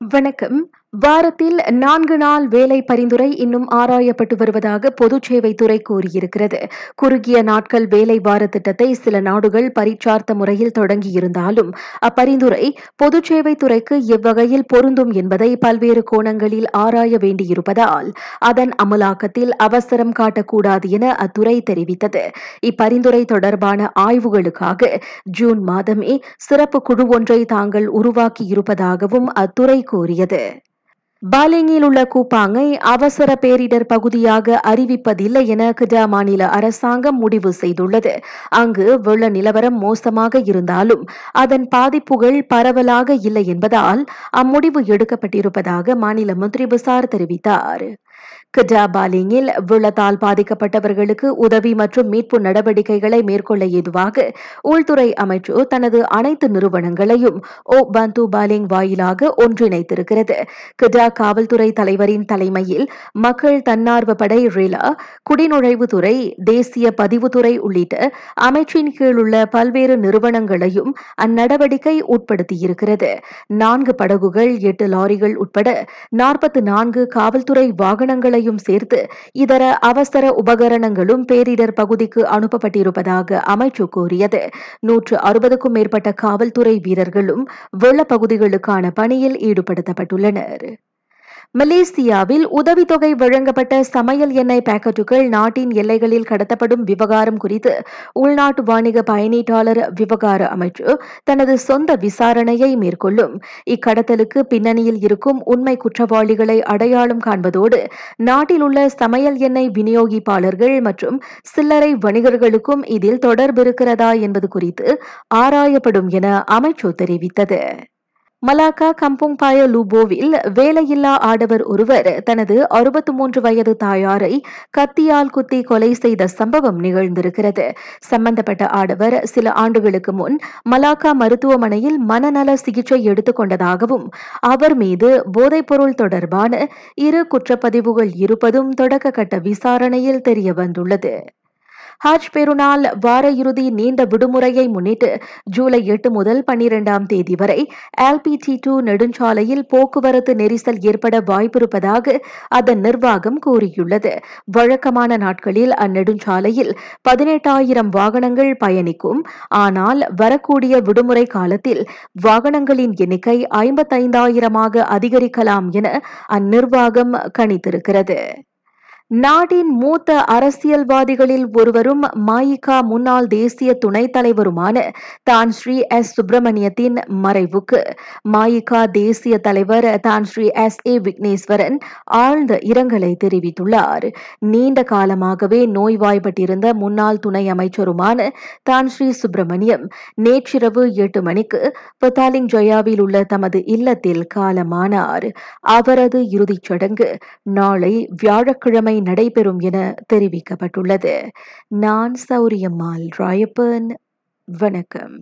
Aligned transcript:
வணக்கம். 0.00 0.70
வாரத்தில் 0.92 1.58
நான்கு 1.70 2.16
நாள் 2.16 2.48
வேலை 2.48 2.82
பரிந்துரை 2.82 3.36
இன்னும் 3.36 3.70
ஆராயப்பட்டு 3.70 4.36
வருவதாக 4.36 4.90
பொதுச் 4.90 5.32
சேவைத்துறை 5.32 5.82
கூறியிருக்கிறது. 5.88 6.60
குறுகிய 6.94 7.42
நாட்கள் 7.42 7.86
வேலை 7.86 8.18
வார 8.18 8.46
திட்டத்தை 8.46 8.94
சில 8.94 9.20
நாடுகள் 9.20 9.72
பரீட்சார்த்த 9.80 10.34
முறையில் 10.34 10.72
தொடங்கியிருந்தாலும் 10.78 11.70
அப்பரிந்துரை 12.06 12.70
பொதுச் 12.96 13.32
சேவைத்துறைக்கு 13.32 13.98
எவ்வகையில் 14.06 14.66
பொருந்தும் 14.66 15.12
என்பதை 15.12 15.56
பல்வேறு 15.56 16.02
கோணங்களில் 16.02 16.68
ஆராய 16.70 17.16
வேண்டியிருப்பதால் 17.16 18.12
அதன் 18.38 18.74
அமலாக்கத்தில் 18.84 19.50
அவசரம் 19.58 20.12
காட்டக்கூடாது 20.18 20.88
என 20.88 21.14
அத்துறை 21.14 21.62
தெரிவித்தது. 21.70 22.24
இப்பரிந்துரை 22.66 23.24
தொடர்பான 23.24 23.92
ஆய்வுகளுக்காக 24.00 25.00
ஜூன் 25.22 25.62
மாதமே 25.68 26.20
சிறப்பு 26.36 26.82
குழு 26.82 27.06
ஒன்றை 27.06 27.44
தாங்கள் 27.44 27.88
உருவாக்கியிருப்பதாகவும் 27.90 29.28
அத்துறை 29.34 29.82
கூறியது. 29.82 30.42
பாலிங்கில் 31.32 31.82
உள்ள 31.82 32.00
கூப்பாங்கை 32.14 32.64
அவசர 32.92 33.30
பேரிடர் 33.40 33.84
பகுதியாக 33.84 34.60
அறிவிப்பதில்லை 34.66 35.42
என 35.46 35.72
கிடா 35.72 36.02
மாநில 36.06 36.48
அரசாங்கம் 36.48 37.18
முடிவு 37.18 37.50
செய்துள்ளது. 37.60 38.12
அங்கு 38.50 38.86
வெள்ள 39.00 39.28
நிலவரம் 39.28 39.78
மோசமாக 39.78 40.42
இருந்தாலும் 40.44 41.04
அதன் 41.32 41.66
பாதிப்புகள் 41.68 42.38
பரவலாக 42.46 43.14
இல்லை 43.22 43.44
என்பதால் 43.46 44.02
அம்முடிவு 44.32 44.82
எடுக்கப்பட்டிருப்பதாக 44.86 45.96
மாநில 45.96 46.34
மந்திரி 46.34 46.66
பசார் 46.66 47.12
தெரிவித்தார். 47.14 47.86
கிடா 48.56 48.82
பாலிங்கில் 48.86 49.48
வெள்ளத்தால் 49.66 50.18
பாதிக்கப்பட்டவர்களுக்கு 50.20 51.26
உதவி 51.46 51.74
மற்றும் 51.74 52.08
மீட்பு 52.08 52.40
நடவடிக்கைகளை 52.40 53.22
மேற்கொள்ள 53.22 53.64
ஏதுவாக 53.78 54.26
உள்துறை 54.62 55.12
அமைச்சு 55.24 55.62
தனது 55.62 55.98
அனைத்து 56.08 56.48
நிறுவனங்களையும் 56.48 57.38
ஓ 57.62 57.78
பந்து 57.90 58.28
பாலிங் 58.28 58.66
வாயிலாக 58.66 59.34
ஒன்றிணைத்திருக்கிறது. 59.36 60.36
கிடா 60.74 61.08
காவல்துறை 61.08 61.72
தலைவரின் 61.72 62.24
தலைமையில் 62.24 62.86
மக்கள் 63.12 63.58
தன்னார்வ 63.62 64.14
படை 64.14 64.40
ரிலா 64.46 64.94
குடிநுழைவுத்துறை 65.30 66.14
தேசிய 66.44 66.94
பதிவுத்துறை 67.02 67.52
உள்ளிட்ட 67.58 68.10
அமைச்சின் 68.40 68.90
கீழ் 68.98 69.16
உள்ள 69.16 69.46
பல்வேறு 69.46 69.96
நிறுவனங்களையும் 69.96 70.90
அந்நடவடிக்கை 71.26 71.96
உட்படுத்தியிருக்கிறது. 72.08 73.12
நான்கு 73.46 73.94
படகுகள் 73.94 74.58
எட்டு 74.58 74.86
லாரிகள் 74.86 75.34
உட்பட 75.34 75.68
நாற்பத்தி 76.16 76.60
நான்கு 76.60 77.06
காவல்துறை 77.08 77.68
வாகனங்களையும் 77.82 78.44
சேர்த்து 78.54 79.06
இதர 79.32 79.78
அவசர 79.78 80.32
உபகரணங்களும் 80.32 81.24
பேரிடர் 81.32 81.70
பகுதிக்கு 81.70 82.22
அனுப்பப்பட்டிருப்பதாக 82.22 83.42
அமைச்சு 83.48 83.84
கூறியது. 83.84 84.48
நூற்று 84.80 85.16
அறுபதுக்கும் 85.16 85.72
மேற்பட்ட 85.72 86.12
காவல்துறை 86.12 86.78
வீரர்களும் 86.78 87.46
வெள்ள 87.70 88.06
பகுதிகளுக்கான 88.08 88.90
பணியில் 88.94 89.36
ஈடுபடுத்தப்பட்டுள்ளனர். 89.36 90.74
மலேசியாவில் 91.54 92.44
உதவித்தொகை 92.50 93.10
வழங்கப்பட்ட 93.14 93.74
சமையல் 93.84 94.32
எண்ணெய் 94.32 94.64
பாக்கெட்டுகள் 94.64 95.24
நாட்டின் 95.28 95.70
எல்லைகளில் 95.70 96.26
கடத்தப்படும் 96.26 96.82
விவகாரம் 96.84 97.36
குறித்து 97.36 97.72
உள்நாட்டு 98.12 98.62
வாணிக 98.62 99.02
பயணீட்டாளர் 99.02 99.80
விவகார 100.00 100.40
அமைச்சு 100.48 100.86
தனது 101.24 101.54
சொந்த 101.58 101.96
விசாரணையை 101.96 102.70
மேற்கொள்ளும். 102.76 103.34
இக்கடத்தலுக்கு 103.66 104.40
பின்னணியில் 104.44 105.00
இருக்கும் 105.00 105.40
உண்மை 105.44 105.76
குற்றவாளிகளை 105.76 106.58
அடையாளம் 106.74 107.24
காண்பதோடு 107.26 107.80
நாட்டில் 108.28 108.62
உள்ள 108.62 108.88
சமையல் 108.98 109.40
எண்ணெய் 109.40 109.72
விநியோகிப்பாளர்கள் 109.78 110.76
மற்றும் 110.80 111.18
சில்லறை 111.54 111.90
வணிகர்களுக்கும் 112.06 112.84
இதில் 112.90 113.22
தொடர்பிருக்கிறதா 113.26 114.12
என்பது 114.20 114.48
குறித்து 114.48 114.88
ஆராயப்படும் 115.34 116.10
என 116.10 116.26
அமைச்சு 116.58 116.90
தெரிவித்தது. 117.02 117.60
மலாக்கா 118.46 118.88
கம்புங் 119.00 119.36
பாய 119.36 119.58
லூபோவில் 119.66 120.34
வேலையில்லா 120.54 121.12
ஆடவர் 121.20 121.62
ஒருவர் 121.62 122.08
தனது 122.24 122.56
அறுபத்தி 122.68 123.12
மூன்று 123.12 123.40
வயது 123.40 123.72
தாயாரை 123.76 124.32
கத்தியால் 124.78 125.30
குத்தி 125.30 125.58
கொலை 125.62 125.88
செய்த 125.94 126.26
சம்பவம் 126.34 126.78
நிகழ்ந்திருக்கிறது. 126.82 127.66
சம்பந்தப்பட்ட 128.10 128.66
ஆடவர் 128.72 129.16
சில 129.24 129.54
ஆண்டுகளுக்கு 129.54 130.12
முன் 130.12 130.36
மலாக்கா 130.70 131.12
மருத்துவமனையில் 131.12 131.98
மனநல 132.02 132.56
சிகிச்சை 132.56 133.00
எடுத்துக் 133.04 133.36
கொண்டதாகவும் 133.36 134.06
அவர் 134.42 134.76
மீது 134.76 135.10
போதைப்பொருள் 135.38 135.94
தொடர்பான 135.94 136.52
இரு 136.98 137.22
குற்றப்பதிவுகள் 137.34 138.12
இருப்பதும் 138.16 138.70
தொடக்க 138.72 139.10
கட்ட 139.10 139.38
விசாரணையில் 139.38 140.20
தெரிய 140.20 140.52
வந்துள்ளது 140.52 141.14
ஹஜ் 142.04 142.30
பெருநாள் 142.32 142.90
வார 143.00 143.30
இறுதி 143.30 143.70
நீண்ட 143.70 144.04
விடுமுறையை 144.04 144.68
முன்னிட்டு 144.68 145.20
ஜூலை 145.44 145.86
எட்டு 145.86 146.10
முதல் 146.10 146.44
பன்னிரெண்டாம் 146.52 147.02
தேதி 147.02 147.34
வரை 147.34 147.70
எல்பிடி 148.00 148.54
டூ 148.60 148.80
நெடுஞ்சாலையில் 148.80 149.62
போக்குவரத்து 149.68 150.34
நெரிசல் 150.34 150.80
ஏற்பட 150.80 151.20
வாய்ப்பிருப்பதாக 151.20 152.16
அதன் 152.48 152.80
நிர்வாகம் 152.80 153.38
கூறியுள்ளது. 153.38 154.12
வழக்கமான 154.44 155.16
நாட்களில் 155.16 155.70
அந்நெடுஞ்சாலையில் 155.70 156.72
பதினெட்டாயிரம் 157.08 157.88
வாகனங்கள் 157.88 158.56
பயணிக்கும். 158.56 159.26
ஆனால் 159.48 160.06
வரக்கூடிய 160.16 160.80
விடுமுறை 160.80 161.24
காலத்தில் 161.26 161.88
வாகனங்களின் 162.22 162.94
எண்ணிக்கை 162.96 163.46
ஐம்பத்தைந்தாயிரமாக 163.54 164.84
அதிகரிக்கலாம் 164.90 165.70
என 165.70 166.02
அந்நிர்வாகம் 166.32 167.30
கணித்திருக்கிறது. 167.38 168.18
நாட்டின் 169.10 169.68
மூத்த 169.78 170.24
அரசியல்வாதிகளில் 170.26 171.44
ஒருவரும் 171.52 172.02
மாயிகா 172.26 172.82
முன்னாள் 172.82 173.26
தேசிய 173.26 173.74
துணைத் 173.74 174.12
தலைவருமான 174.16 174.78
தான் 175.22 175.50
ஸ்ரீ 175.50 175.82
எஸ். 175.88 176.10
சுப்பிரமணியத்தின் 176.16 176.96
மறைவுக்கு. 177.24 177.80
மாயிகா 178.32 178.84
தேசிய 178.90 179.38
தலைவர் 179.38 180.00
தான் 180.00 180.24
ஸ்ரீ 180.24 180.46
எஸ். 180.54 180.78
ஏ. 180.86 180.98
விக்னேஸ்வரன் 180.98 181.76
ஆழ்ந்த 182.04 182.58
இரங்கலை 182.64 183.16
தெரிவித்துள்ளார். 183.24 184.06
நீண்ட 184.46 184.82
காலமாகவே 184.82 185.66
நோய்வாய்ப்பட்டிருந்த 185.66 186.74
முன்னாள் 186.74 187.18
துணை 187.18 187.44
அமைச்சருமான 187.52 188.18
தான் 188.62 188.88
ஸ்ரீ 188.88 189.10
சுப்பிரமணியம் 189.12 189.86
நேற்றிரவு 190.14 190.92
எட்டு 190.96 191.22
மணிக்கு 191.22 191.62
பத்தாலிங் 192.00 192.50
ஜொயாவில் 192.52 193.00
உள்ள 193.00 193.24
தமது 193.24 193.64
இல்லத்தில் 193.66 194.26
காலமானார். 194.34 195.28
அவரது 195.76 196.28
இறுதிச் 196.30 196.62
சடங்கு 196.62 197.10
நாளை 197.52 197.94
வியாழக்கிழமை 198.22 198.94
நடைபெறும் 199.00 199.58
என 199.58 199.94
தெரிவிக்கப்பட்டுள்ளது. 200.12 201.28
நான் 201.68 202.14
சௌரியம்மாள் 202.28 203.08
ராயப்பன் 203.18 203.90
வணக்கம். 204.44 205.18